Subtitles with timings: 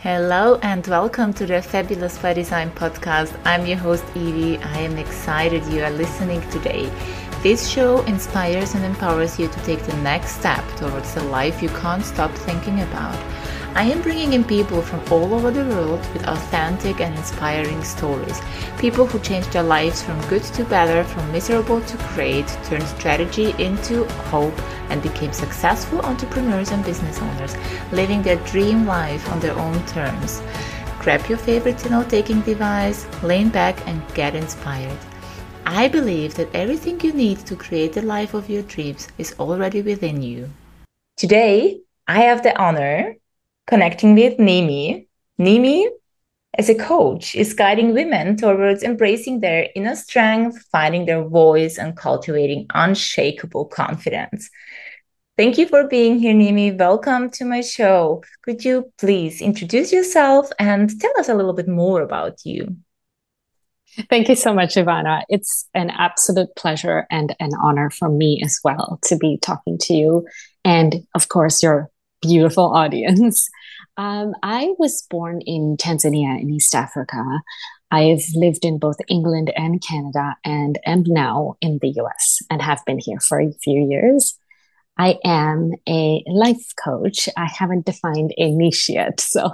[0.00, 3.34] Hello and welcome to the Fabulous by Design podcast.
[3.46, 4.58] I'm your host Evie.
[4.58, 6.90] I am excited you are listening today.
[7.42, 11.70] This show inspires and empowers you to take the next step towards the life you
[11.70, 13.16] can't stop thinking about.
[13.76, 18.40] I am bringing in people from all over the world with authentic and inspiring stories.
[18.78, 23.54] People who changed their lives from good to better, from miserable to great, turned strategy
[23.58, 24.58] into hope,
[24.88, 27.54] and became successful entrepreneurs and business owners,
[27.92, 30.40] living their dream life on their own terms.
[30.98, 34.98] Grab your favorite note taking device, lean back, and get inspired.
[35.66, 39.82] I believe that everything you need to create the life of your dreams is already
[39.82, 40.48] within you.
[41.16, 43.16] Today, I have the honor
[43.66, 45.06] connecting with Nimi.
[45.38, 45.88] Nimi,
[46.58, 51.96] as a coach, is guiding women towards embracing their inner strength, finding their voice, and
[51.96, 54.48] cultivating unshakable confidence.
[55.36, 56.78] Thank you for being here, Nimi.
[56.78, 58.22] Welcome to my show.
[58.42, 62.76] Could you please introduce yourself and tell us a little bit more about you?
[64.08, 65.22] Thank you so much, Ivana.
[65.28, 69.94] It's an absolute pleasure and an honor for me as well to be talking to
[69.94, 70.26] you.
[70.64, 71.90] And of course, your
[72.22, 73.48] beautiful audience.
[73.98, 77.24] Um, I was born in Tanzania in East Africa.
[77.90, 82.84] I've lived in both England and Canada and am now in the US and have
[82.84, 84.38] been here for a few years.
[84.98, 87.28] I am a life coach.
[87.36, 89.20] I haven't defined a niche yet.
[89.36, 89.50] So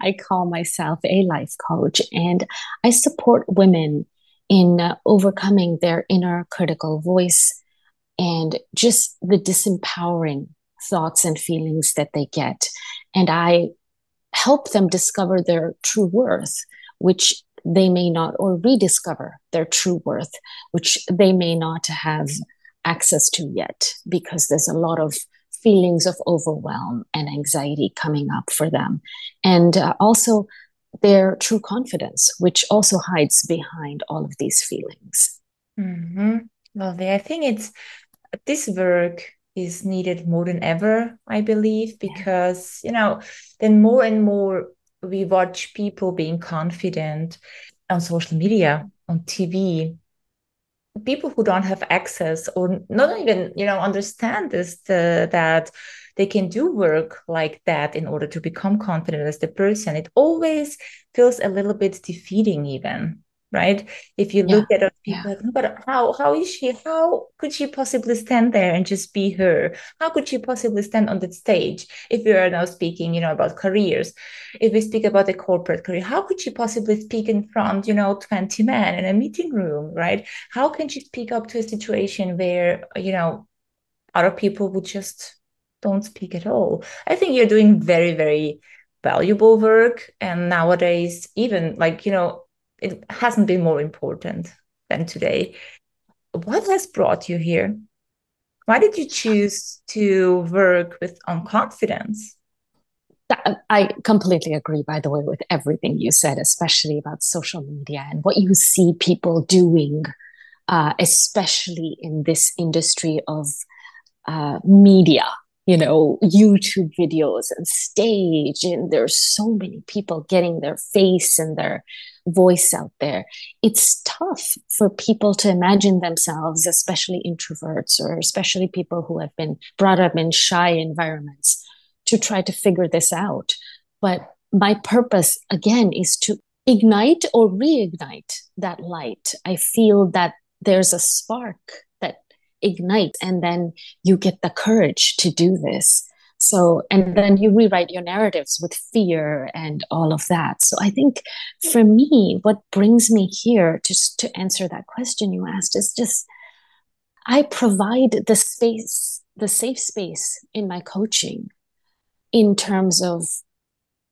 [0.00, 2.46] I call myself a life coach and
[2.82, 4.06] I support women
[4.48, 7.58] in uh, overcoming their inner critical voice
[8.18, 10.48] and just the disempowering
[10.88, 12.68] thoughts and feelings that they get.
[13.14, 13.68] And I
[14.34, 16.54] help them discover their true worth,
[16.98, 20.32] which they may not, or rediscover their true worth,
[20.72, 22.28] which they may not have
[22.84, 25.14] access to yet because there's a lot of
[25.62, 29.00] feelings of overwhelm and anxiety coming up for them.
[29.44, 30.46] And uh, also
[31.00, 35.40] their true confidence, which also hides behind all of these feelings.
[35.78, 36.38] Mm-hmm.
[36.74, 37.10] Lovely.
[37.10, 37.72] I think it's
[38.46, 39.24] this work
[39.54, 43.20] is needed more than ever, I believe, because, you know,
[43.60, 44.68] then more and more
[45.02, 47.38] we watch people being confident
[47.90, 49.96] on social media, on TV,
[51.04, 55.70] people who don't have access or not even, you know, understand this, the, that
[56.16, 59.96] they can do work like that in order to become confident as the person.
[59.96, 60.78] It always
[61.14, 63.88] feels a little bit defeating, even right?
[64.16, 64.56] If you yeah.
[64.56, 65.36] look at other people, yeah.
[65.36, 66.72] like, but how how is she?
[66.84, 69.74] How could she possibly stand there and just be her?
[70.00, 71.86] How could she possibly stand on that stage?
[72.10, 74.14] If we are now speaking, you know, about careers,
[74.60, 77.94] if we speak about a corporate career, how could she possibly speak in front, you
[77.94, 80.26] know, 20 men in a meeting room, right?
[80.50, 83.46] How can she speak up to a situation where, you know,
[84.14, 85.36] other people would just
[85.82, 86.84] don't speak at all?
[87.06, 88.60] I think you're doing very, very
[89.02, 92.41] valuable work and nowadays even like you know
[92.82, 94.52] it hasn't been more important
[94.90, 95.54] than today.
[96.32, 97.78] What has brought you here?
[98.66, 102.36] Why did you choose to work with on confidence?
[103.70, 108.22] I completely agree, by the way, with everything you said, especially about social media and
[108.24, 110.04] what you see people doing,
[110.68, 113.48] uh, especially in this industry of
[114.26, 115.24] uh, media
[115.66, 118.64] you know, YouTube videos and stage.
[118.64, 121.84] And there's so many people getting their face and their
[122.26, 123.24] voice out there.
[123.62, 129.58] It's tough for people to imagine themselves, especially introverts or especially people who have been
[129.78, 131.64] brought up in shy environments,
[132.06, 133.54] to try to figure this out.
[134.00, 139.34] But my purpose, again, is to ignite or reignite that light.
[139.44, 141.56] I feel that there's a spark
[142.00, 142.16] that
[142.60, 143.72] ignites, and then
[144.04, 146.06] you get the courage to do this
[146.42, 150.62] so and then you rewrite your narratives with fear and all of that.
[150.62, 151.22] So i think
[151.70, 156.26] for me what brings me here just to answer that question you asked is just
[157.26, 161.50] i provide the space the safe space in my coaching
[162.32, 163.24] in terms of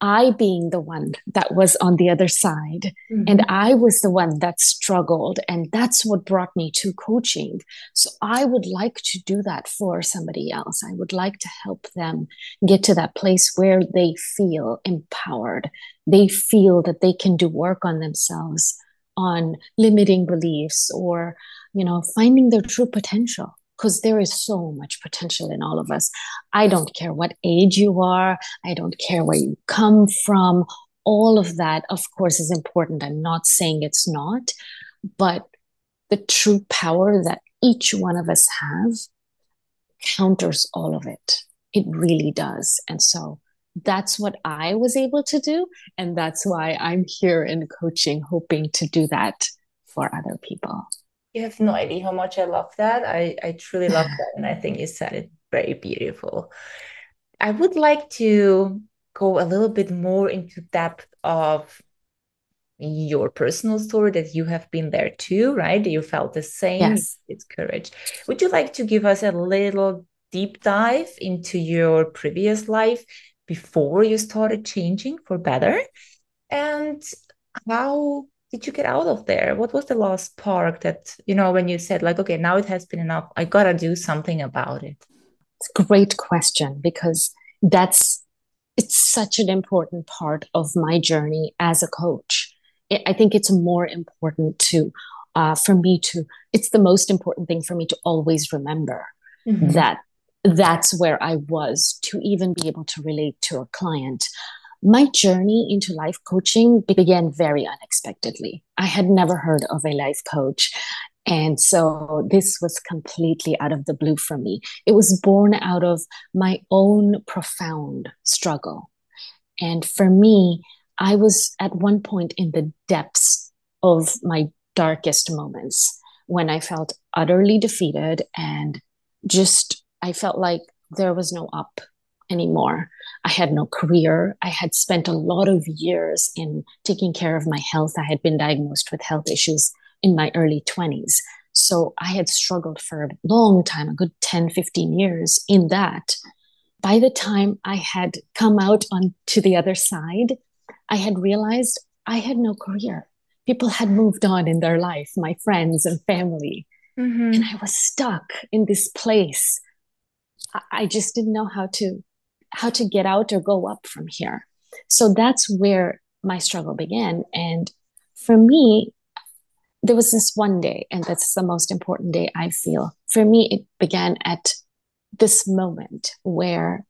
[0.00, 3.24] I being the one that was on the other side mm-hmm.
[3.26, 5.40] and I was the one that struggled.
[5.48, 7.60] And that's what brought me to coaching.
[7.94, 10.82] So I would like to do that for somebody else.
[10.82, 12.28] I would like to help them
[12.66, 15.70] get to that place where they feel empowered.
[16.06, 18.76] They feel that they can do work on themselves,
[19.16, 21.36] on limiting beliefs or,
[21.74, 25.90] you know, finding their true potential because there is so much potential in all of
[25.90, 26.10] us.
[26.52, 30.64] I don't care what age you are, I don't care where you come from.
[31.04, 33.02] All of that, of course, is important.
[33.02, 34.52] I'm not saying it's not,
[35.16, 35.46] but
[36.10, 38.92] the true power that each one of us have
[40.02, 41.36] counters all of it.
[41.72, 42.80] It really does.
[42.86, 43.40] And so
[43.82, 45.66] that's what I was able to do.
[45.96, 49.48] And that's why I'm here in coaching, hoping to do that
[49.86, 50.86] for other people.
[51.32, 53.04] You have no idea how much I love that.
[53.06, 54.32] I, I truly love that.
[54.36, 56.52] And I think you said it very beautiful.
[57.40, 58.80] I would like to
[59.14, 61.80] go a little bit more into depth of
[62.78, 65.84] your personal story that you have been there too, right?
[65.84, 66.94] You felt the same.
[66.94, 67.18] Yes.
[67.28, 67.90] It's courage.
[68.26, 73.04] Would you like to give us a little deep dive into your previous life
[73.46, 75.80] before you started changing for better?
[76.48, 77.02] And
[77.68, 79.54] how did you get out of there?
[79.54, 82.64] What was the last part that, you know, when you said, like, okay, now it
[82.64, 84.96] has been enough, I gotta do something about it?
[85.60, 87.32] It's a great question because
[87.62, 88.24] that's
[88.76, 92.54] it's such an important part of my journey as a coach.
[93.06, 94.92] I think it's more important to
[95.34, 99.06] uh, for me to it's the most important thing for me to always remember
[99.46, 99.68] mm-hmm.
[99.70, 99.98] that
[100.42, 104.26] that's where I was to even be able to relate to a client.
[104.82, 108.62] My journey into life coaching began very unexpectedly.
[108.78, 110.72] I had never heard of a life coach.
[111.26, 114.60] And so this was completely out of the blue for me.
[114.86, 116.00] It was born out of
[116.32, 118.90] my own profound struggle.
[119.60, 120.62] And for me,
[120.98, 126.94] I was at one point in the depths of my darkest moments when I felt
[127.14, 128.80] utterly defeated and
[129.26, 131.80] just I felt like there was no up
[132.30, 132.90] anymore.
[133.24, 134.36] I had no career.
[134.42, 137.94] I had spent a lot of years in taking care of my health.
[137.98, 139.72] I had been diagnosed with health issues
[140.02, 141.16] in my early 20s.
[141.52, 146.16] So I had struggled for a long time, a good 10, 15 years in that.
[146.80, 150.38] By the time I had come out on to the other side,
[150.88, 153.06] I had realized I had no career.
[153.46, 156.66] People had moved on in their life, my friends and family.
[156.98, 157.34] Mm-hmm.
[157.34, 159.60] And I was stuck in this place
[160.72, 162.02] I just didn't know how to
[162.50, 164.46] how to get out or go up from here.
[164.88, 167.24] So that's where my struggle began.
[167.32, 167.70] And
[168.14, 168.92] for me,
[169.82, 172.92] there was this one day, and that's the most important day I feel.
[173.10, 174.52] For me, it began at
[175.18, 176.84] this moment where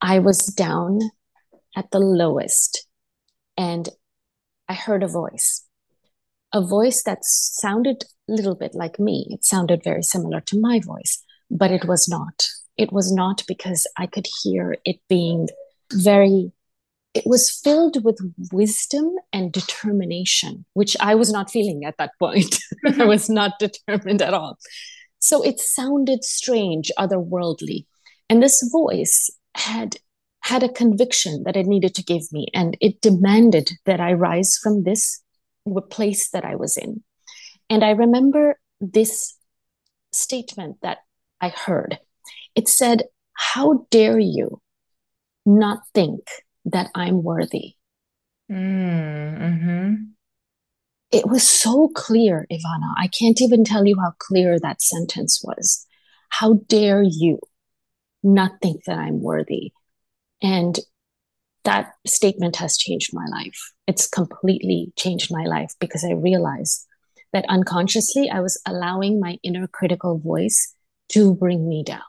[0.00, 1.00] I was down
[1.76, 2.86] at the lowest
[3.56, 3.88] and
[4.68, 5.64] I heard a voice,
[6.52, 9.26] a voice that sounded a little bit like me.
[9.30, 12.46] It sounded very similar to my voice, but it was not
[12.80, 15.48] it was not because I could hear it being
[15.92, 16.50] very,
[17.12, 18.18] it was filled with
[18.50, 22.58] wisdom and determination, which I was not feeling at that point.
[22.98, 24.56] I was not determined at all.
[25.18, 27.84] So it sounded strange, otherworldly.
[28.30, 29.96] And this voice had
[30.42, 34.56] had a conviction that it needed to give me, and it demanded that I rise
[34.56, 35.20] from this
[35.90, 37.02] place that I was in.
[37.68, 39.36] And I remember this
[40.12, 41.00] statement that
[41.42, 41.98] I heard
[42.54, 43.04] it said,
[43.34, 44.60] How dare you
[45.46, 46.20] not think
[46.64, 47.74] that I'm worthy?
[48.50, 49.94] Mm-hmm.
[51.12, 52.94] It was so clear, Ivana.
[52.96, 55.86] I can't even tell you how clear that sentence was.
[56.28, 57.40] How dare you
[58.22, 59.72] not think that I'm worthy?
[60.42, 60.78] And
[61.64, 63.72] that statement has changed my life.
[63.86, 66.86] It's completely changed my life because I realized
[67.32, 70.74] that unconsciously I was allowing my inner critical voice
[71.10, 72.00] to bring me down.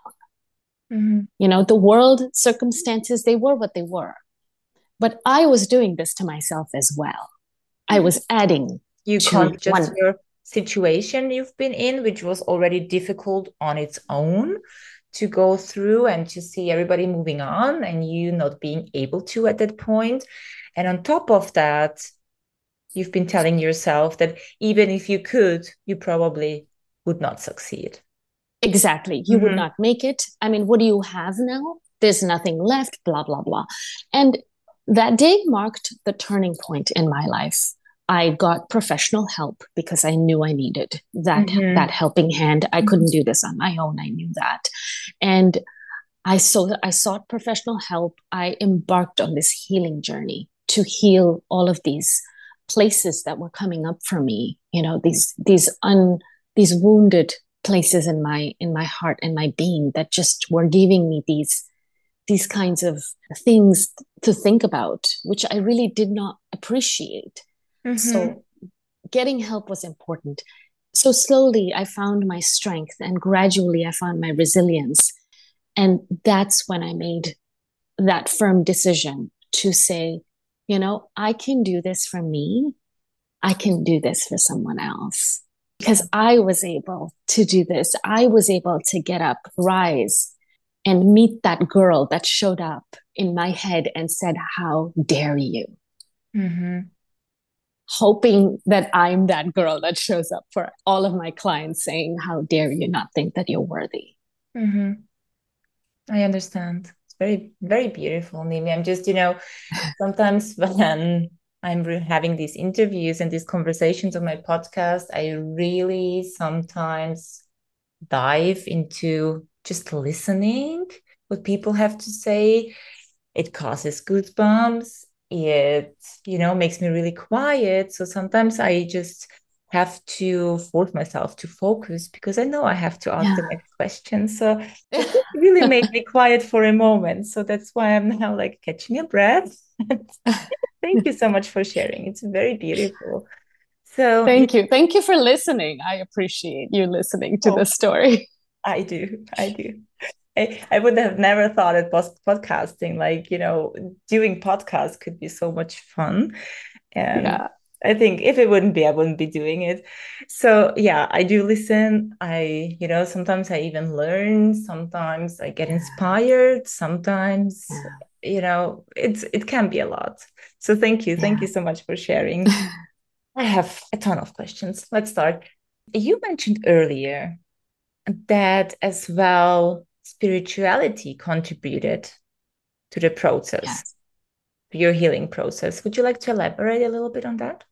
[0.91, 1.21] Mm-hmm.
[1.39, 4.15] You know, the world circumstances, they were what they were.
[4.99, 7.29] But I was doing this to myself as well.
[7.87, 8.81] I was adding.
[9.05, 9.95] You can't just one.
[9.97, 14.57] your situation you've been in, which was already difficult on its own
[15.13, 19.47] to go through and to see everybody moving on and you not being able to
[19.47, 20.25] at that point.
[20.75, 22.01] And on top of that,
[22.93, 26.67] you've been telling yourself that even if you could, you probably
[27.05, 27.99] would not succeed.
[28.61, 29.23] Exactly.
[29.25, 29.43] You mm-hmm.
[29.43, 30.25] would not make it.
[30.41, 31.77] I mean, what do you have now?
[31.99, 33.65] There's nothing left, blah, blah, blah.
[34.13, 34.37] And
[34.87, 37.73] that day marked the turning point in my life.
[38.09, 41.75] I got professional help because I knew I needed that mm-hmm.
[41.75, 42.67] that helping hand.
[42.73, 43.19] I couldn't mm-hmm.
[43.19, 43.99] do this on my own.
[43.99, 44.63] I knew that.
[45.21, 45.57] And
[46.25, 48.19] I saw I sought professional help.
[48.31, 52.21] I embarked on this healing journey to heal all of these
[52.67, 56.19] places that were coming up for me, you know, these these un
[56.55, 61.09] these wounded places in my in my heart and my being that just were giving
[61.09, 61.63] me these
[62.27, 63.03] these kinds of
[63.37, 67.43] things to think about which i really did not appreciate.
[67.85, 67.97] Mm-hmm.
[67.97, 68.43] so
[69.09, 70.43] getting help was important.
[70.93, 75.11] So slowly i found my strength and gradually i found my resilience.
[75.75, 77.35] And that's when i made
[77.97, 80.21] that firm decision to say
[80.67, 82.73] you know i can do this for me.
[83.43, 85.41] I can do this for someone else
[85.81, 87.95] because I was able to do this.
[88.05, 90.31] I was able to get up, rise,
[90.85, 95.65] and meet that girl that showed up in my head and said, How dare you?
[96.37, 96.81] Mm-hmm.
[97.89, 102.41] Hoping that I'm that girl that shows up for all of my clients saying, How
[102.41, 104.15] dare you not think that you're worthy?
[104.55, 104.91] Mm-hmm.
[106.11, 106.91] I understand.
[107.07, 108.71] It's very, very beautiful, Nimi.
[108.71, 109.35] I'm just, you know,
[109.97, 111.31] sometimes when
[111.63, 117.43] I'm having these interviews and these conversations on my podcast, I really sometimes
[118.07, 120.87] dive into just listening
[121.27, 122.75] what people have to say.
[123.35, 125.05] It causes goosebumps.
[125.29, 127.93] It, you know, makes me really quiet.
[127.93, 129.27] So sometimes I just
[129.71, 133.35] have to force myself to focus because I know I have to ask yeah.
[133.37, 134.27] the next question.
[134.27, 134.59] So
[135.41, 137.27] really made me quiet for a moment.
[137.27, 139.51] So that's why I'm now like catching a breath.
[140.81, 142.07] Thank you so much for sharing.
[142.07, 143.27] It's very beautiful.
[143.95, 144.67] So thank you.
[144.67, 145.79] Thank you for listening.
[145.85, 148.29] I appreciate you listening to oh, the story.
[148.63, 149.25] I do.
[149.37, 149.81] I do.
[150.37, 152.95] I, I would have never thought it was podcasting.
[152.97, 153.73] Like, you know,
[154.07, 156.37] doing podcasts could be so much fun.
[156.93, 157.47] And yeah.
[157.83, 159.85] I think if it wouldn't be, I wouldn't be doing it.
[160.27, 162.15] So yeah, I do listen.
[162.21, 164.53] I, you know, sometimes I even learn.
[164.53, 166.67] Sometimes I get inspired.
[166.67, 168.31] Sometimes, yeah.
[168.31, 170.19] you know, it's it can be a lot.
[170.59, 171.21] So thank you, yeah.
[171.21, 172.45] thank you so much for sharing.
[173.35, 174.85] I have a ton of questions.
[174.91, 175.45] Let's start.
[175.93, 177.39] You mentioned earlier
[178.27, 182.11] that as well spirituality contributed
[182.91, 183.95] to the process,
[184.71, 185.83] your healing process.
[185.83, 187.63] Would you like to elaborate a little bit on that?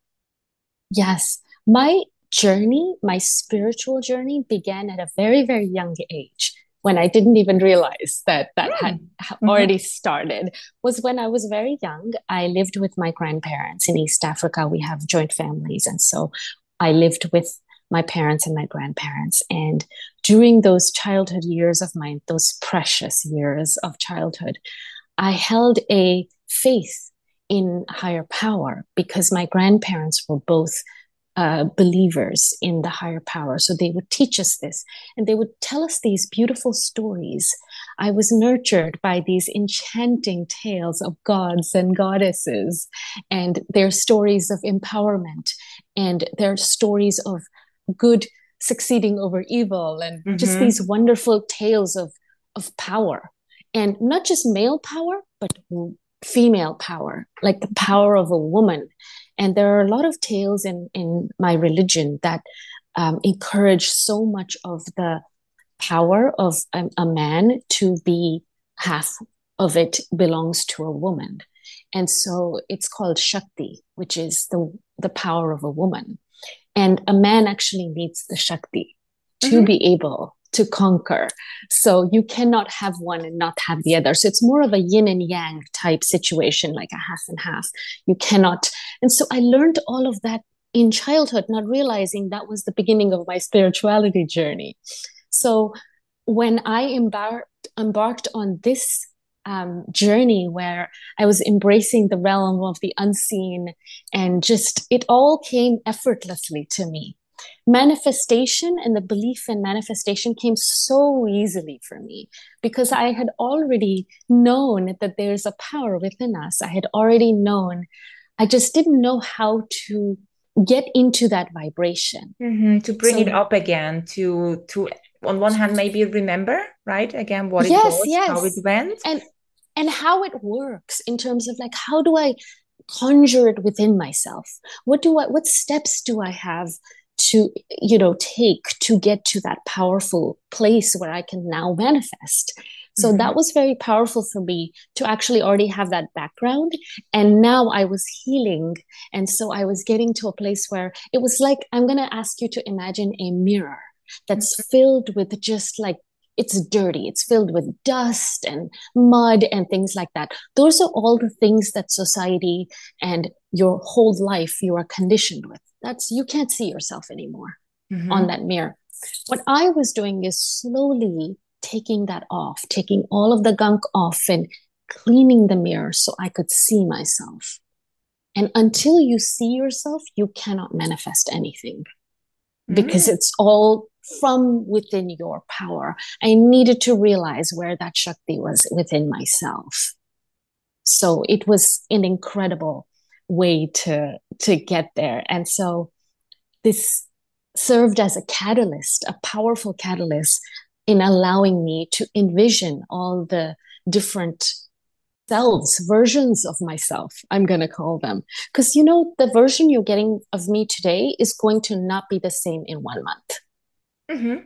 [0.91, 1.39] Yes.
[1.67, 7.38] My journey, my spiritual journey began at a very, very young age when I didn't
[7.38, 8.77] even realize that that mm.
[8.79, 9.50] had mm-hmm.
[9.50, 12.13] already started was when I was very young.
[12.29, 14.67] I lived with my grandparents in East Africa.
[14.67, 15.86] We have joint families.
[15.86, 16.31] And so
[16.79, 17.60] I lived with
[17.91, 19.41] my parents and my grandparents.
[19.50, 19.86] And
[20.24, 24.60] during those childhood years of mine, those precious years of childhood,
[25.17, 27.12] I held a faith
[27.50, 30.82] in higher power because my grandparents were both
[31.36, 33.58] uh, believers in the higher power.
[33.60, 34.84] So they would teach us this
[35.15, 37.50] and they would tell us these beautiful stories.
[37.98, 42.89] I was nurtured by these enchanting tales of gods and goddesses
[43.32, 45.51] and their stories of empowerment
[45.96, 47.41] and their stories of
[47.96, 48.25] good
[48.60, 50.38] succeeding over evil and mm-hmm.
[50.38, 52.12] just these wonderful tales of
[52.56, 53.32] of power
[53.74, 55.53] and not just male power but
[56.24, 58.90] female power like the power of a woman.
[59.38, 62.42] And there are a lot of tales in in my religion that
[62.96, 65.22] um, encourage so much of the
[65.80, 68.42] power of a, a man to be
[68.78, 69.14] half
[69.58, 71.40] of it belongs to a woman.
[71.94, 76.20] And so it's called shakti which is the the power of a woman.
[76.76, 78.96] And a man actually needs the Shakti
[79.42, 79.66] to mm-hmm.
[79.66, 81.27] be able to conquer.
[81.70, 84.13] So you cannot have one and not have the other.
[84.13, 87.68] So it's more of a yin and yang type situation, like a half and half.
[88.06, 88.70] You cannot.
[89.01, 90.41] And so I learned all of that
[90.74, 94.77] in childhood, not realizing that was the beginning of my spirituality journey.
[95.29, 95.74] So
[96.25, 99.08] when I embarked embarked on this
[99.46, 103.74] um, journey where I was embracing the realm of the unseen
[104.13, 107.18] and just it all came effortlessly to me.
[107.68, 112.29] Manifestation and the belief in manifestation came so easily for me
[112.62, 116.62] because I had already known that there's a power within us.
[116.62, 117.86] I had already known,
[118.38, 120.18] I just didn't know how to
[120.65, 122.79] get into that vibration mm-hmm.
[122.79, 124.89] to bring so, it up again to to
[125.24, 128.27] on one hand maybe remember right again what yes, it was yes.
[128.27, 129.22] how it went and
[129.75, 132.34] and how it works in terms of like how do i
[132.89, 134.50] conjure it within myself
[134.86, 136.70] what do i what steps do i have
[137.20, 137.50] to
[137.82, 142.60] you know take to get to that powerful place where i can now manifest.
[142.98, 143.18] So mm-hmm.
[143.20, 146.74] that was very powerful for me to actually already have that background.
[147.14, 148.76] And now i was healing.
[149.14, 152.14] And so i was getting to a place where it was like i'm going to
[152.14, 153.80] ask you to imagine a mirror
[154.28, 154.78] that's mm-hmm.
[154.78, 155.98] filled with just like
[156.40, 157.10] it's dirty.
[157.10, 160.32] It's filled with dust and mud and things like that.
[160.56, 162.70] Those are all the things that society
[163.02, 167.56] and your whole life you are conditioned with that's you can't see yourself anymore
[167.92, 168.12] mm-hmm.
[168.12, 168.76] on that mirror
[169.28, 174.22] what i was doing is slowly taking that off taking all of the gunk off
[174.30, 174.48] and
[174.90, 177.60] cleaning the mirror so i could see myself
[178.36, 181.84] and until you see yourself you cannot manifest anything
[182.68, 183.14] because mm.
[183.14, 185.96] it's all from within your power.
[186.24, 189.94] I needed to realize where that Shakti was within myself.
[190.84, 192.88] So it was an incredible
[193.30, 195.24] way to, to get there.
[195.30, 195.92] And so
[196.64, 197.06] this
[197.56, 200.40] served as a catalyst, a powerful catalyst
[200.88, 203.56] in allowing me to envision all the
[203.90, 204.54] different
[205.30, 208.24] selves, versions of myself, I'm going to call them.
[208.52, 212.18] Because, you know, the version you're getting of me today is going to not be
[212.18, 213.30] the same in one month.
[214.10, 214.44] Mm-hmm.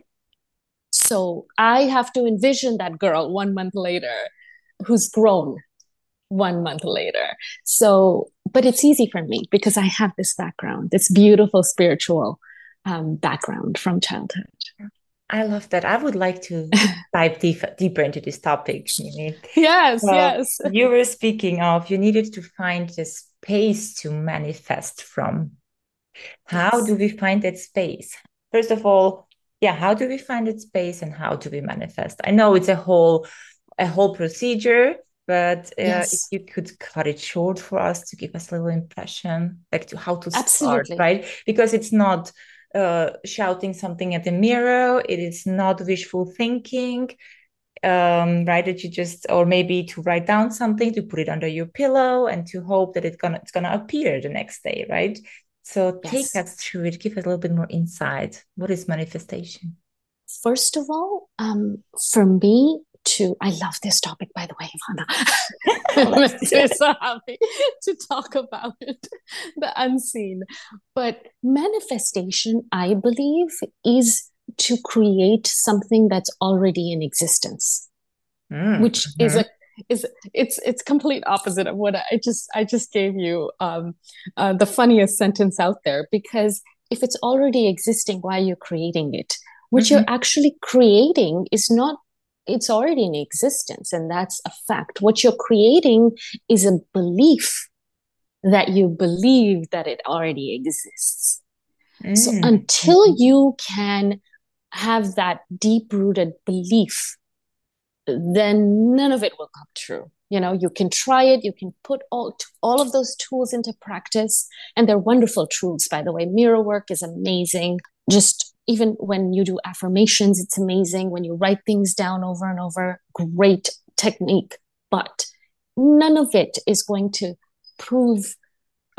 [0.92, 4.14] So I have to envision that girl one month later
[4.86, 5.56] who's grown
[6.28, 7.34] one month later.
[7.64, 12.38] So, but it's easy for me because I have this background, this beautiful spiritual
[12.86, 14.46] um, background from childhood.
[15.28, 15.84] I love that.
[15.84, 16.70] I would like to
[17.12, 18.88] dive deep, deeper into this topic.
[19.56, 20.60] Yes, yes.
[20.70, 25.52] You were speaking of you needed to find the space to manifest from.
[26.44, 26.86] How yes.
[26.86, 28.16] do we find that space?
[28.52, 29.26] First of all,
[29.60, 32.20] yeah, how do we find that space and how do we manifest?
[32.22, 33.26] I know it's a whole
[33.78, 34.94] a whole procedure,
[35.26, 36.12] but uh, yes.
[36.14, 39.86] if you could cut it short for us to give us a little impression, like
[39.86, 40.84] to how to Absolutely.
[40.84, 41.24] start, right?
[41.46, 42.30] Because it's not
[42.74, 45.02] uh, shouting something at the mirror.
[45.08, 47.10] It is not wishful thinking,
[47.82, 48.64] um, right?
[48.64, 52.26] That you just, or maybe to write down something, to put it under your pillow,
[52.26, 55.18] and to hope that it's gonna it's gonna appear the next day, right?
[55.62, 56.12] So yes.
[56.12, 57.00] take us through it.
[57.00, 58.44] Give us a little bit more insight.
[58.56, 59.76] What is manifestation?
[60.42, 65.06] First of all, um, for me, to I love this topic by the way, Ivana.
[66.52, 67.38] me so happy
[67.82, 69.06] to talk about it,
[69.56, 70.42] the unseen.
[70.94, 73.48] But manifestation, I believe,
[73.84, 77.88] is to create something that's already in existence.
[78.52, 79.24] Mm, which mm-hmm.
[79.24, 79.44] is a
[79.88, 83.94] is it's it's complete opposite of what I just I just gave you um,
[84.36, 89.14] uh, the funniest sentence out there because if it's already existing, why are you creating
[89.14, 89.36] it?
[89.70, 89.94] What mm-hmm.
[89.94, 91.98] you're actually creating is not
[92.46, 95.00] it's already in existence and that's a fact.
[95.00, 96.12] What you're creating
[96.48, 97.68] is a belief
[98.42, 101.40] that you believe that it already exists.
[102.02, 102.18] Mm.
[102.18, 103.22] so until mm-hmm.
[103.22, 104.20] you can
[104.72, 107.16] have that deep rooted belief
[108.06, 110.10] then none of it will come true.
[110.30, 113.72] You know you can try it you can put all all of those tools into
[113.80, 114.46] practice
[114.76, 116.26] and they're wonderful tools by the way.
[116.26, 117.80] Mirror work is amazing.
[118.10, 121.10] Just even when you do affirmations, it's amazing.
[121.10, 124.56] When you write things down over and over, great technique.
[124.90, 125.26] But
[125.76, 127.34] none of it is going to
[127.78, 128.36] prove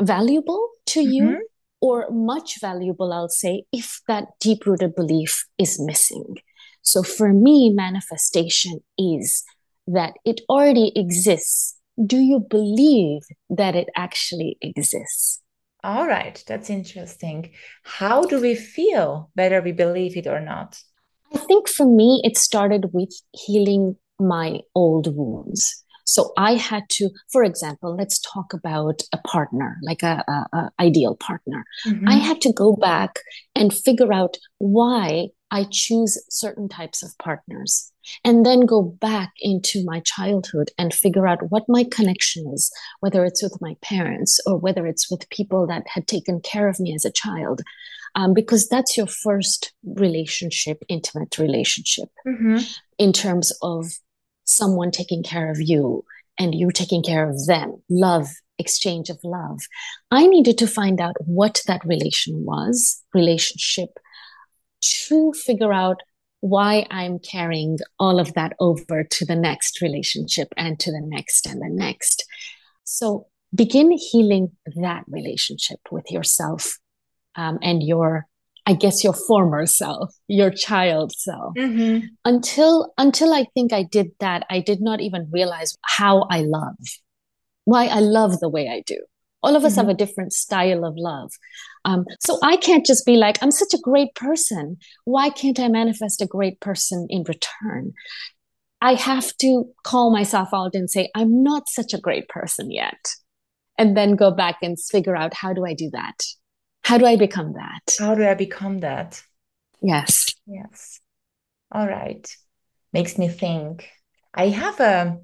[0.00, 1.12] valuable to mm-hmm.
[1.12, 1.48] you
[1.80, 6.36] or much valuable, I'll say, if that deep rooted belief is missing.
[6.82, 9.44] So for me, manifestation is
[9.86, 11.76] that it already exists.
[12.04, 15.42] Do you believe that it actually exists?
[15.86, 17.52] All right, that's interesting.
[17.84, 20.76] How do we feel whether we believe it or not?
[21.32, 25.84] I think for me, it started with healing my old wounds.
[26.04, 30.70] So I had to, for example, let's talk about a partner, like a, a, a
[30.80, 31.64] ideal partner.
[31.86, 32.08] Mm-hmm.
[32.08, 33.20] I had to go back
[33.54, 37.92] and figure out why I choose certain types of partners
[38.24, 43.24] and then go back into my childhood and figure out what my connection is, whether
[43.24, 46.94] it's with my parents or whether it's with people that had taken care of me
[46.94, 47.62] as a child.
[48.14, 52.58] Um, because that's your first relationship, intimate relationship, mm-hmm.
[52.98, 53.86] in terms of
[54.44, 56.02] someone taking care of you
[56.38, 58.28] and you taking care of them, love,
[58.58, 59.60] exchange of love.
[60.10, 63.98] I needed to find out what that relation was, relationship,
[65.08, 66.00] to figure out
[66.40, 71.46] why I'm carrying all of that over to the next relationship and to the next
[71.46, 72.24] and the next.
[72.84, 76.78] So begin healing that relationship with yourself
[77.34, 78.26] um, and your
[78.68, 81.54] I guess your former self, your child self.
[81.56, 82.06] Mm-hmm.
[82.24, 86.76] Until until I think I did that, I did not even realize how I love,
[87.64, 88.98] why I love the way I do.
[89.46, 89.82] All of us mm-hmm.
[89.82, 91.30] have a different style of love.
[91.84, 94.78] Um, so I can't just be like, I'm such a great person.
[95.04, 97.92] Why can't I manifest a great person in return?
[98.80, 102.98] I have to call myself out and say, I'm not such a great person yet.
[103.78, 106.24] And then go back and figure out how do I do that?
[106.82, 107.94] How do I become that?
[108.00, 109.22] How do I become that?
[109.80, 110.26] Yes.
[110.44, 110.98] Yes.
[111.70, 112.28] All right.
[112.92, 113.88] Makes me think.
[114.34, 115.20] I have a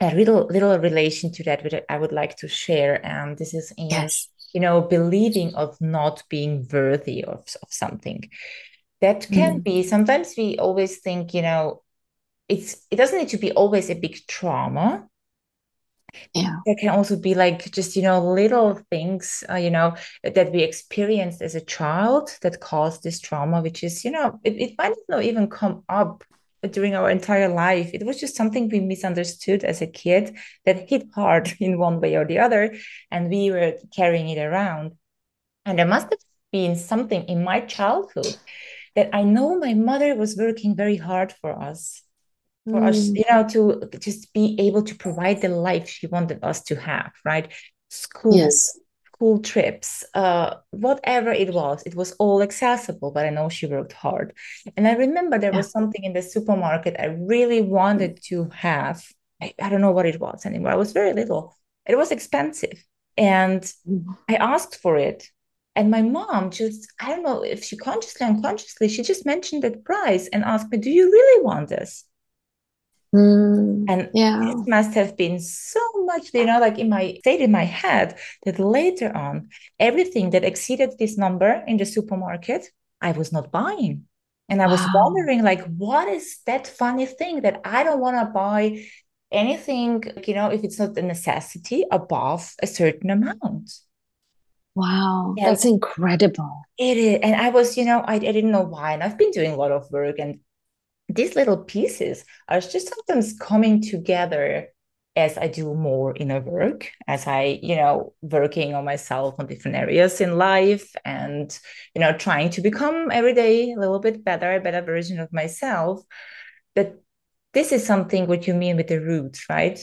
[0.00, 3.04] a little little relation to that which I would like to share.
[3.04, 8.28] And this is in yes you know believing of not being worthy of, of something
[9.00, 9.64] that can mm.
[9.64, 11.82] be sometimes we always think you know
[12.48, 15.06] it's it doesn't need to be always a big trauma
[16.34, 20.50] yeah there can also be like just you know little things uh, you know that
[20.52, 24.74] we experienced as a child that caused this trauma which is you know it, it
[24.78, 26.24] might not even come up
[26.70, 27.90] during our entire life.
[27.92, 32.16] It was just something we misunderstood as a kid that hit hard in one way
[32.16, 32.74] or the other,
[33.10, 34.92] and we were carrying it around.
[35.64, 36.20] And there must have
[36.52, 38.36] been something in my childhood
[38.96, 42.02] that I know my mother was working very hard for us.
[42.64, 42.88] for mm.
[42.88, 46.74] us, you know, to just be able to provide the life she wanted us to
[46.76, 47.52] have, right?
[47.88, 48.78] School, yes.
[49.18, 53.10] School trips, uh, whatever it was, it was all accessible.
[53.10, 54.32] But I know she worked hard,
[54.76, 55.58] and I remember there yeah.
[55.58, 59.04] was something in the supermarket I really wanted to have.
[59.42, 60.72] I, I don't know what it was anymore.
[60.72, 61.56] I was very little.
[61.86, 62.84] It was expensive,
[63.16, 64.04] and mm.
[64.28, 65.28] I asked for it
[65.78, 69.84] and my mom just, I don't know if she consciously, unconsciously, she just mentioned that
[69.84, 72.04] price and asked me, Do you really want this?
[73.14, 74.50] Mm, and yeah.
[74.50, 78.18] it must have been so much, you know, like in my state in my head
[78.44, 84.04] that later on, everything that exceeded this number in the supermarket, I was not buying.
[84.50, 85.04] And I was wow.
[85.04, 88.86] wondering, like, what is that funny thing that I don't want to buy
[89.30, 93.70] anything, you know, if it's not a necessity above a certain amount?
[94.74, 95.50] Wow, yeah.
[95.50, 96.62] that's incredible.
[96.78, 97.20] It is.
[97.22, 98.92] And I was, you know, I, I didn't know why.
[98.92, 100.40] And I've been doing a lot of work, and
[101.08, 104.68] these little pieces are just sometimes coming together
[105.16, 109.76] as I do more inner work, as I, you know, working on myself on different
[109.76, 111.58] areas in life and,
[111.94, 115.32] you know, trying to become every day a little bit better, a better version of
[115.32, 116.02] myself.
[116.76, 117.02] But
[117.52, 119.80] this is something what you mean with the roots, right?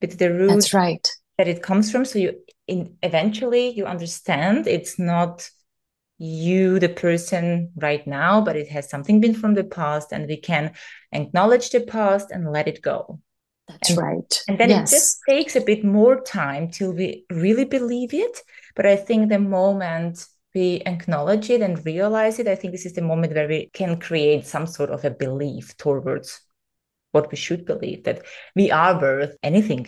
[0.00, 1.08] With the roots That's right.
[1.38, 2.04] That it comes from.
[2.04, 2.34] So you
[2.68, 5.48] in eventually you understand it's not
[6.18, 10.36] you the person right now but it has something been from the past and we
[10.36, 10.72] can
[11.12, 13.20] acknowledge the past and let it go
[13.68, 14.90] that's and, right and then yes.
[14.90, 18.40] it just takes a bit more time till we really believe it
[18.74, 22.94] but i think the moment we acknowledge it and realize it i think this is
[22.94, 26.40] the moment where we can create some sort of a belief towards
[27.12, 28.22] what we should believe that
[28.54, 29.86] we are worth anything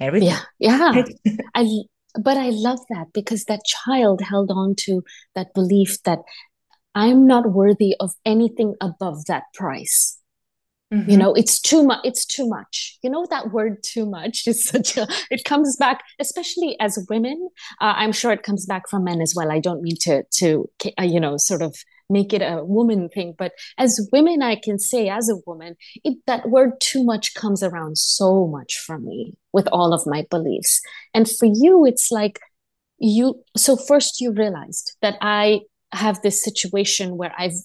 [0.00, 0.28] everything.
[0.28, 1.02] Yeah, yeah.
[1.54, 1.82] I
[2.20, 5.02] but I love that because that child held on to
[5.34, 6.20] that belief that
[6.94, 10.18] I'm not worthy of anything above that price.
[10.92, 11.10] Mm-hmm.
[11.10, 12.00] You know, it's too much.
[12.04, 12.98] It's too much.
[13.02, 17.48] You know, that word too much is such a, it comes back, especially as women.
[17.80, 19.50] Uh, I'm sure it comes back from men as well.
[19.50, 21.74] I don't mean to, to, uh, you know, sort of
[22.10, 26.18] make it a woman thing but as women i can say as a woman it,
[26.26, 30.80] that word too much comes around so much for me with all of my beliefs.
[31.14, 32.40] And for you it's like
[32.98, 35.60] you so first you realized that i
[35.92, 37.58] have this situation where i've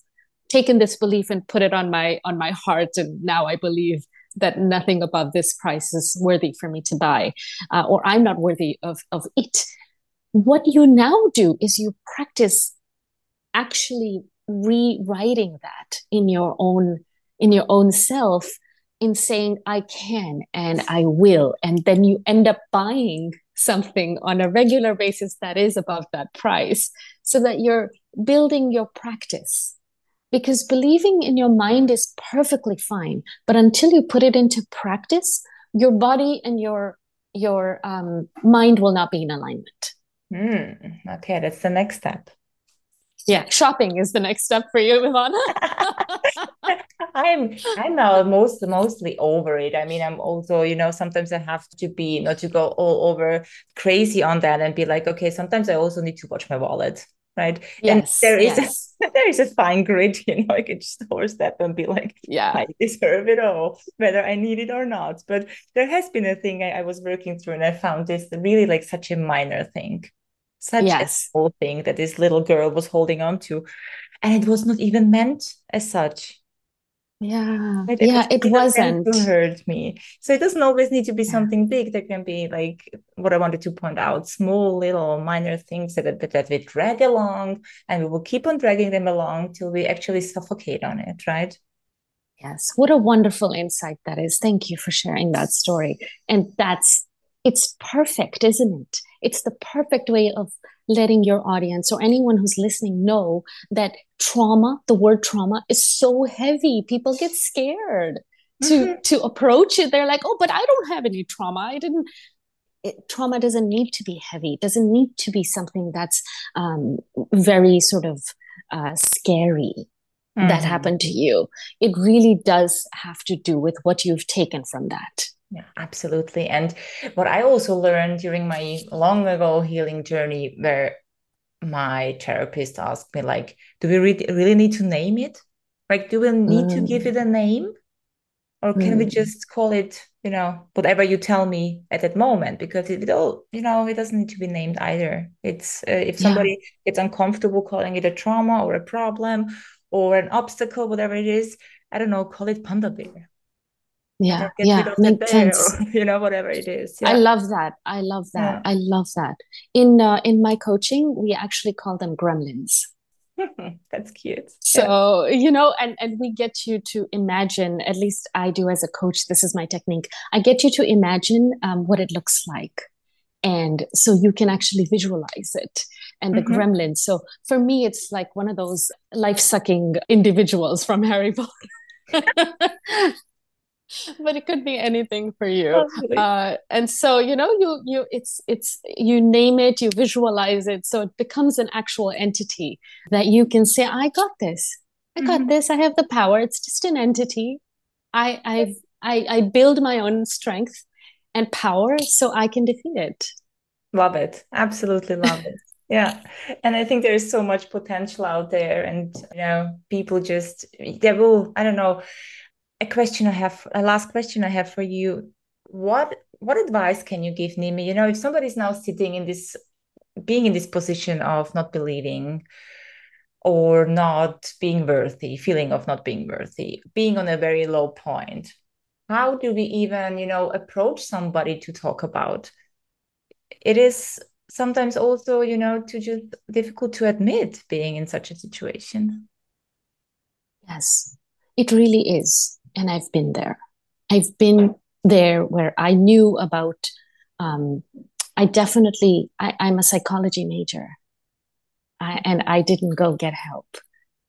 [0.49, 4.03] taken this belief and put it on my on my heart and now i believe
[4.35, 7.31] that nothing above this price is worthy for me to buy
[7.71, 9.65] uh, or i'm not worthy of of it.
[10.31, 12.75] What you now do is you practice
[13.53, 16.99] actually rewriting that in your own
[17.39, 18.49] in your own self
[18.99, 21.55] in saying i can and i will.
[21.63, 26.33] And then you end up buying something on a regular basis that is above that
[26.33, 26.91] price
[27.23, 27.91] so that you're
[28.23, 29.75] building your practice.
[30.31, 35.41] Because believing in your mind is perfectly fine but until you put it into practice
[35.73, 36.97] your body and your
[37.33, 39.93] your um, mind will not be in alignment.
[40.33, 42.29] Mm, okay that's the next step
[43.29, 45.39] yeah shopping is the next step for you ivana.
[47.15, 49.75] I'm i'm now most mostly over it.
[49.75, 53.09] I mean i'm also you know sometimes i have to be not to go all
[53.09, 56.57] over crazy on that and be like okay sometimes i also need to watch my
[56.57, 57.05] wallet
[57.37, 57.63] right?
[57.81, 58.95] Yes and there is yes.
[59.03, 62.17] a there is a fine grid you know i can just overstep and be like
[62.27, 62.51] yeah.
[62.53, 65.23] I deserve it all whether i need it or not.
[65.27, 68.27] But there has been a thing I, I was working through and i found this
[68.31, 70.03] really like such a minor thing
[70.59, 71.01] such yes.
[71.01, 73.65] a small thing that this little girl was holding on to.
[74.21, 76.39] And it was not even meant as such.
[77.21, 77.85] Yeah.
[77.89, 79.97] It, yeah it, it wasn't to hurt me.
[80.21, 81.31] So it doesn't always need to be yeah.
[81.31, 81.91] something big.
[81.91, 86.19] There can be like what i wanted to point out small little minor things that,
[86.19, 89.85] that, that we drag along and we will keep on dragging them along till we
[89.85, 91.57] actually suffocate on it right?
[92.41, 92.71] Yes.
[92.77, 94.39] What a wonderful insight that is.
[94.41, 95.97] Thank you for sharing that story.
[96.29, 97.05] And that's
[97.43, 100.51] it's perfect isn't it it's the perfect way of
[100.87, 106.23] letting your audience or anyone who's listening know that trauma, the word trauma, is so
[106.23, 106.83] heavy.
[106.87, 108.19] People get scared
[108.63, 109.01] to mm-hmm.
[109.03, 109.91] to approach it.
[109.91, 111.59] They're like, "Oh, but I don't have any trauma.
[111.59, 112.07] I didn't."
[112.81, 114.53] It, trauma doesn't need to be heavy.
[114.53, 116.23] It doesn't need to be something that's
[116.55, 116.97] um,
[117.33, 118.21] very sort of
[118.71, 119.73] uh, scary
[120.37, 120.47] mm-hmm.
[120.47, 121.47] that happened to you.
[121.81, 125.25] It really does have to do with what you've taken from that.
[125.51, 126.47] Yeah, absolutely.
[126.47, 126.73] And
[127.15, 130.97] what I also learned during my long ago healing journey, where
[131.61, 135.39] my therapist asked me, like, do we re- really need to name it?
[135.89, 136.75] Like, do we need mm.
[136.75, 137.29] to give it a mm.
[137.29, 137.73] name?
[138.61, 138.97] Or can mm.
[138.99, 142.59] we just call it, you know, whatever you tell me at that moment?
[142.59, 145.31] Because it, all, you know, it doesn't need to be named either.
[145.41, 146.91] It's uh, if somebody yeah.
[146.91, 149.45] gets uncomfortable calling it a trauma or a problem
[149.91, 151.57] or an obstacle, whatever it is,
[151.91, 153.28] I don't know, call it panda bear
[154.19, 157.09] yeah yeah makes sense or, you know whatever it is yeah.
[157.09, 158.71] i love that i love that yeah.
[158.71, 159.35] i love that
[159.73, 162.81] in uh, in my coaching we actually call them gremlins
[163.91, 165.35] that's cute so yeah.
[165.35, 168.87] you know and and we get you to imagine at least i do as a
[168.89, 172.81] coach this is my technique i get you to imagine um, what it looks like
[173.41, 175.85] and so you can actually visualize it
[176.21, 176.55] and the mm-hmm.
[176.55, 181.53] gremlins so for me it's like one of those life-sucking individuals from harry potter
[184.23, 185.85] but it could be anything for you.
[186.15, 190.85] Uh, and so you know you you it's it's you name it you visualize it
[190.85, 192.79] so it becomes an actual entity
[193.11, 194.77] that you can say i got this.
[195.17, 195.49] I got mm-hmm.
[195.49, 195.69] this.
[195.69, 196.39] I have the power.
[196.39, 197.59] It's just an entity.
[198.13, 200.83] I i've i i build my own strength
[201.35, 203.27] and power so i can defeat it.
[203.93, 204.45] Love it.
[204.53, 205.55] Absolutely love it.
[205.89, 206.21] Yeah.
[206.63, 211.13] And i think there's so much potential out there and you know people just they
[211.13, 212.03] will i don't know
[212.81, 215.31] a question I have, a last question I have for you.
[215.65, 217.85] What what advice can you give Nimi?
[217.85, 219.55] You know, if somebody's now sitting in this,
[220.23, 222.43] being in this position of not believing,
[223.41, 228.53] or not being worthy, feeling of not being worthy, being on a very low point,
[229.07, 232.51] how do we even, you know, approach somebody to talk about?
[233.61, 238.35] It is sometimes also, you know, to just difficult to admit being in such a
[238.35, 239.27] situation.
[240.67, 241.17] Yes,
[241.57, 243.59] it really is and I've been there.
[244.09, 246.89] I've been there where I knew about.
[247.39, 247.83] Um,
[248.35, 249.29] I definitely.
[249.39, 250.87] I, am a psychology major,
[251.99, 253.67] I, and I didn't go get help,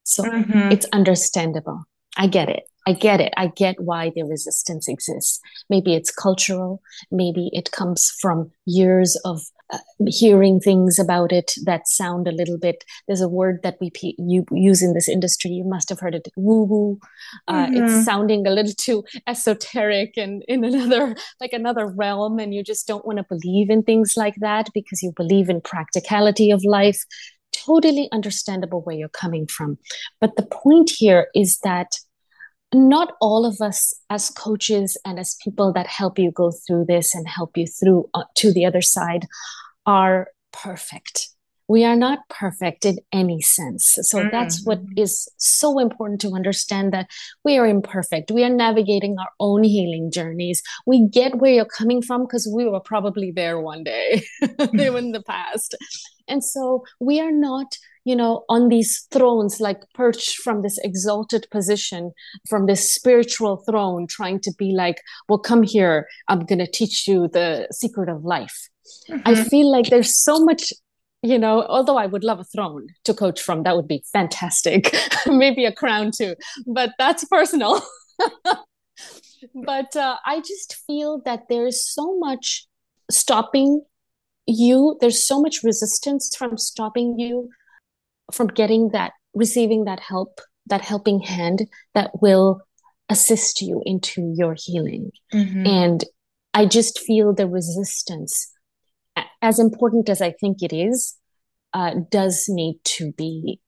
[0.03, 0.73] so mm-hmm.
[0.73, 1.85] it's understandable.
[2.17, 2.65] I get it.
[2.87, 3.33] I get it.
[3.37, 5.41] I get why the resistance exists.
[5.69, 6.81] Maybe it's cultural.
[7.11, 9.43] Maybe it comes from years of
[9.73, 12.85] uh, hearing things about it that sound a little bit.
[13.07, 15.51] There's a word that we p- you use in this industry.
[15.51, 16.99] You must have heard it, woo woo.
[17.47, 17.85] Uh, mm-hmm.
[17.85, 22.89] It's sounding a little too esoteric and in another like another realm, and you just
[22.89, 27.05] don't want to believe in things like that because you believe in practicality of life.
[27.71, 29.79] Totally understandable where you're coming from,
[30.21, 31.99] but the point here is that
[32.75, 37.15] not all of us as coaches and as people that help you go through this
[37.15, 39.27] and help you through uh, to the other side
[39.87, 41.30] are perfect
[41.71, 44.31] we are not perfect in any sense so mm-hmm.
[44.31, 47.09] that's what is so important to understand that
[47.45, 52.03] we are imperfect we are navigating our own healing journeys we get where you're coming
[52.03, 55.77] from because we were probably there one day in the past
[56.27, 61.47] and so we are not you know, on these thrones, like perched from this exalted
[61.51, 62.13] position,
[62.49, 67.07] from this spiritual throne, trying to be like, well, come here, I'm going to teach
[67.07, 68.71] you the secret of life.
[69.11, 69.21] Mm-hmm.
[69.27, 70.73] I feel like there's so much
[71.23, 74.95] you know, although I would love a throne to coach from, that would be fantastic.
[75.27, 76.35] Maybe a crown too,
[76.67, 77.83] but that's personal.
[79.55, 82.67] but uh, I just feel that there is so much
[83.11, 83.83] stopping
[84.47, 87.51] you, there's so much resistance from stopping you
[88.33, 92.61] from getting that receiving that help that helping hand that will
[93.09, 95.67] assist you into your healing mm-hmm.
[95.67, 96.05] and
[96.55, 98.53] i just feel the resistance
[99.43, 101.17] as important as i think it is
[101.73, 103.61] uh, does need to be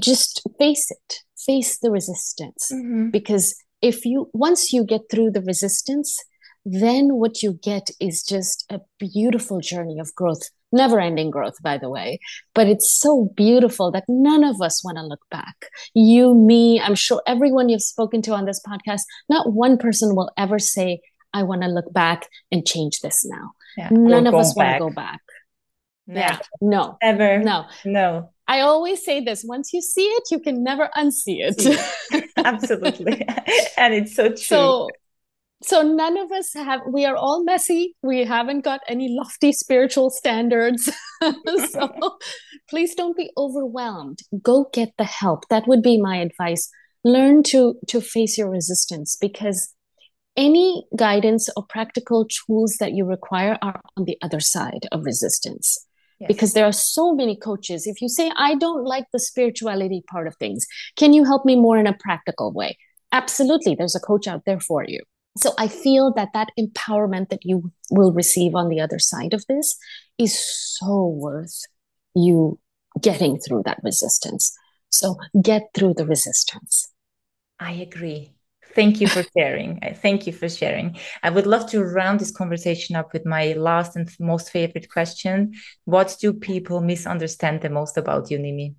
[0.00, 3.10] just face it face the resistance mm-hmm.
[3.10, 6.18] because if you once you get through the resistance
[6.64, 11.78] then what you get is just a beautiful journey of growth never ending growth, by
[11.78, 12.18] the way.
[12.54, 15.56] But it's so beautiful that none of us want to look back.
[15.94, 20.30] You, me, I'm sure everyone you've spoken to on this podcast, not one person will
[20.36, 21.00] ever say,
[21.32, 23.52] I want to look back and change this now.
[23.78, 25.20] Yeah, none of us want to go back.
[26.08, 26.20] No.
[26.20, 28.30] Yeah, no, ever, no, no.
[28.48, 32.30] I always say this once you see it, you can never unsee it.
[32.36, 33.24] Absolutely.
[33.76, 34.36] and it's so true.
[34.36, 34.88] So
[35.62, 40.08] so none of us have we are all messy we haven't got any lofty spiritual
[40.08, 40.88] standards
[41.70, 41.90] so
[42.70, 46.70] please don't be overwhelmed go get the help that would be my advice
[47.04, 49.74] learn to to face your resistance because
[50.38, 55.84] any guidance or practical tools that you require are on the other side of resistance
[56.20, 56.28] yes.
[56.28, 60.26] because there are so many coaches if you say i don't like the spirituality part
[60.26, 62.78] of things can you help me more in a practical way
[63.12, 65.00] absolutely there's a coach out there for you
[65.38, 69.46] so I feel that that empowerment that you will receive on the other side of
[69.46, 69.76] this
[70.18, 71.62] is so worth
[72.14, 72.58] you
[73.00, 74.52] getting through that resistance.
[74.90, 76.92] So get through the resistance.
[77.60, 78.32] I agree.
[78.74, 79.80] Thank you for sharing.
[80.02, 80.96] Thank you for sharing.
[81.22, 85.54] I would love to round this conversation up with my last and most favorite question.
[85.84, 88.74] What do people misunderstand the most about you, Nimi?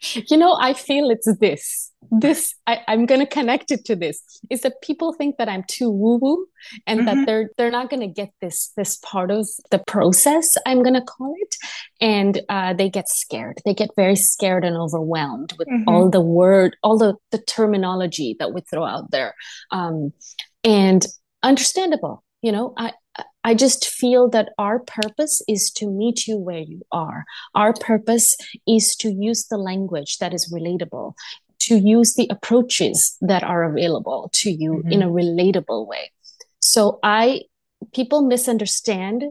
[0.00, 1.92] You know, I feel it's this.
[2.10, 4.22] This I, am gonna connect it to this.
[4.48, 6.46] Is that people think that I'm too woo-woo
[6.86, 7.06] and mm-hmm.
[7.06, 11.34] that they're they're not gonna get this this part of the process, I'm gonna call
[11.38, 11.54] it.
[12.00, 13.58] And uh, they get scared.
[13.64, 15.88] They get very scared and overwhelmed with mm-hmm.
[15.88, 19.34] all the word, all the, the terminology that we throw out there.
[19.72, 20.12] Um,
[20.62, 21.04] and
[21.42, 22.92] understandable, you know, I,
[23.44, 27.24] I just feel that our purpose is to meet you where you are.
[27.54, 31.14] Our purpose is to use the language that is relatable,
[31.60, 34.92] to use the approaches that are available to you mm-hmm.
[34.92, 36.10] in a relatable way.
[36.60, 37.42] So I
[37.94, 39.24] people misunderstand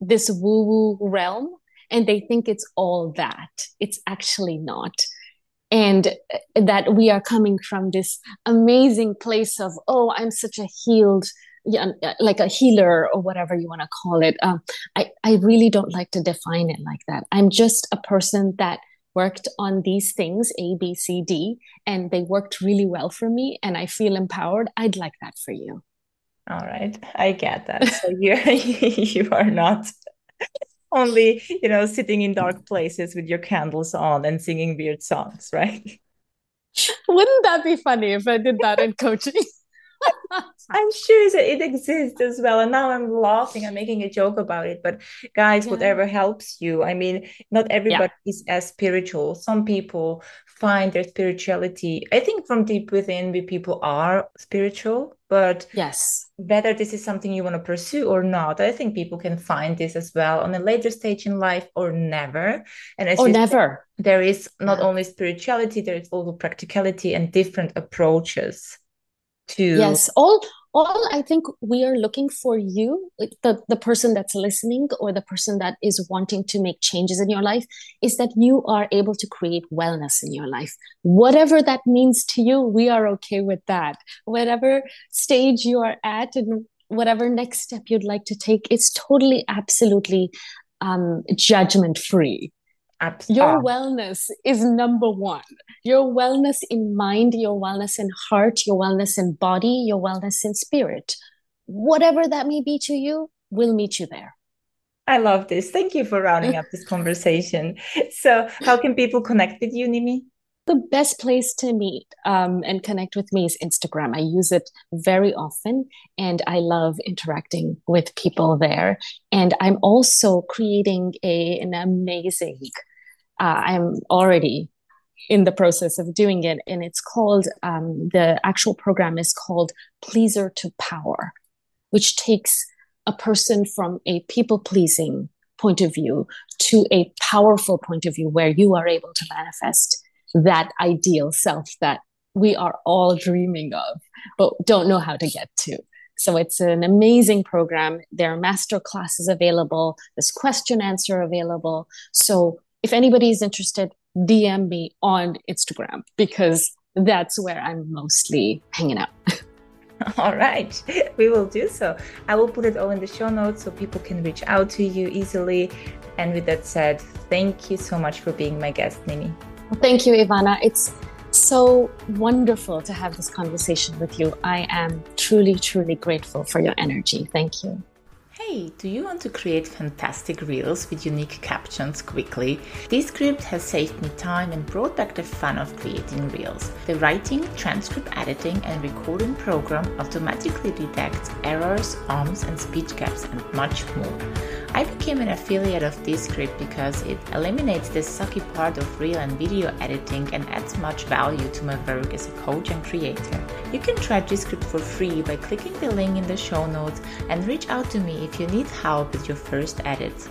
[0.00, 1.48] this woo-woo realm
[1.90, 3.66] and they think it's all that.
[3.80, 4.94] It's actually not
[5.70, 6.14] and
[6.54, 11.26] that we are coming from this amazing place of oh i'm such a healed
[11.64, 14.36] yeah, like a healer or whatever you want to call it.
[14.42, 14.60] Um,
[14.96, 17.24] I, I really don't like to define it like that.
[17.32, 18.80] I'm just a person that
[19.14, 23.58] worked on these things, A, B, C, D, and they worked really well for me
[23.62, 24.68] and I feel empowered.
[24.76, 25.82] I'd like that for you.
[26.50, 26.98] All right.
[27.14, 27.88] I get that.
[28.02, 29.86] So you you are not
[30.92, 35.50] only, you know, sitting in dark places with your candles on and singing weird songs,
[35.52, 36.00] right?
[37.08, 39.42] Wouldn't that be funny if I did that in coaching?
[40.70, 42.60] I'm sure that it exists as well.
[42.60, 44.80] And now I'm laughing, I'm making a joke about it.
[44.82, 45.02] But
[45.36, 45.70] guys, yeah.
[45.70, 46.82] whatever helps you.
[46.82, 48.30] I mean, not everybody yeah.
[48.30, 49.34] is as spiritual.
[49.34, 50.22] Some people
[50.64, 55.14] find their spirituality, I think from deep within, we people are spiritual.
[55.28, 59.18] But yes, whether this is something you want to pursue or not, I think people
[59.18, 62.64] can find this as well on a later stage in life or never.
[62.98, 63.84] And as or never.
[63.96, 64.84] Said, there is not yeah.
[64.84, 68.78] only spirituality, there is also practicality and different approaches
[69.48, 70.40] to yes all
[70.72, 73.10] all i think we are looking for you
[73.42, 77.30] the the person that's listening or the person that is wanting to make changes in
[77.30, 77.64] your life
[78.02, 80.74] is that you are able to create wellness in your life.
[81.02, 83.96] Whatever that means to you we are okay with that.
[84.24, 89.44] Whatever stage you are at and whatever next step you'd like to take it's totally
[89.48, 90.30] absolutely
[90.80, 92.52] um, judgment free
[93.28, 95.42] your wellness is number one.
[95.82, 100.54] Your wellness in mind, your wellness in heart, your wellness in body, your wellness in
[100.54, 101.16] spirit.
[101.66, 104.34] Whatever that may be to you, we'll meet you there.
[105.06, 105.70] I love this.
[105.70, 107.76] Thank you for rounding up this conversation.
[108.10, 110.22] So, how can people connect with you, Nimi?
[110.66, 114.16] The best place to meet um, and connect with me is Instagram.
[114.16, 118.98] I use it very often and I love interacting with people there.
[119.30, 122.60] And I'm also creating a, an amazing
[123.40, 124.68] uh, I'm already
[125.28, 126.58] in the process of doing it.
[126.66, 129.72] And it's called, um, the actual program is called
[130.02, 131.32] Pleaser to Power,
[131.90, 132.64] which takes
[133.06, 136.26] a person from a people pleasing point of view
[136.58, 140.03] to a powerful point of view where you are able to manifest
[140.34, 142.00] that ideal self that
[142.34, 144.00] we are all dreaming of,
[144.36, 145.78] but don't know how to get to.
[146.16, 148.00] So it's an amazing program.
[148.12, 149.96] There are master classes available.
[150.16, 151.88] There's question answer available.
[152.12, 158.98] So if anybody is interested, DM me on Instagram because that's where I'm mostly hanging
[158.98, 159.08] out.
[160.18, 160.82] all right,
[161.16, 161.96] we will do so.
[162.28, 164.84] I will put it all in the show notes so people can reach out to
[164.84, 165.70] you easily.
[166.18, 169.32] And with that said, thank you so much for being my guest, Nimi.
[169.74, 170.58] Thank you, Ivana.
[170.62, 170.94] It's
[171.30, 174.32] so wonderful to have this conversation with you.
[174.44, 177.28] I am truly, truly grateful for your energy.
[177.32, 177.82] Thank you.
[178.46, 182.60] Hey, do you want to create fantastic reels with unique captions quickly?
[182.90, 186.70] Descript has saved me time and brought back the fun of creating reels.
[186.86, 193.54] The writing, transcript editing, and recording program automatically detects errors, ums, and speech gaps, and
[193.54, 194.18] much more.
[194.74, 199.38] I became an affiliate of Descript because it eliminates the sucky part of reel and
[199.38, 203.46] video editing and adds much value to my work as a coach and creator.
[203.72, 207.46] You can try Descript for free by clicking the link in the show notes and
[207.46, 210.28] reach out to me if you need help with your first edits.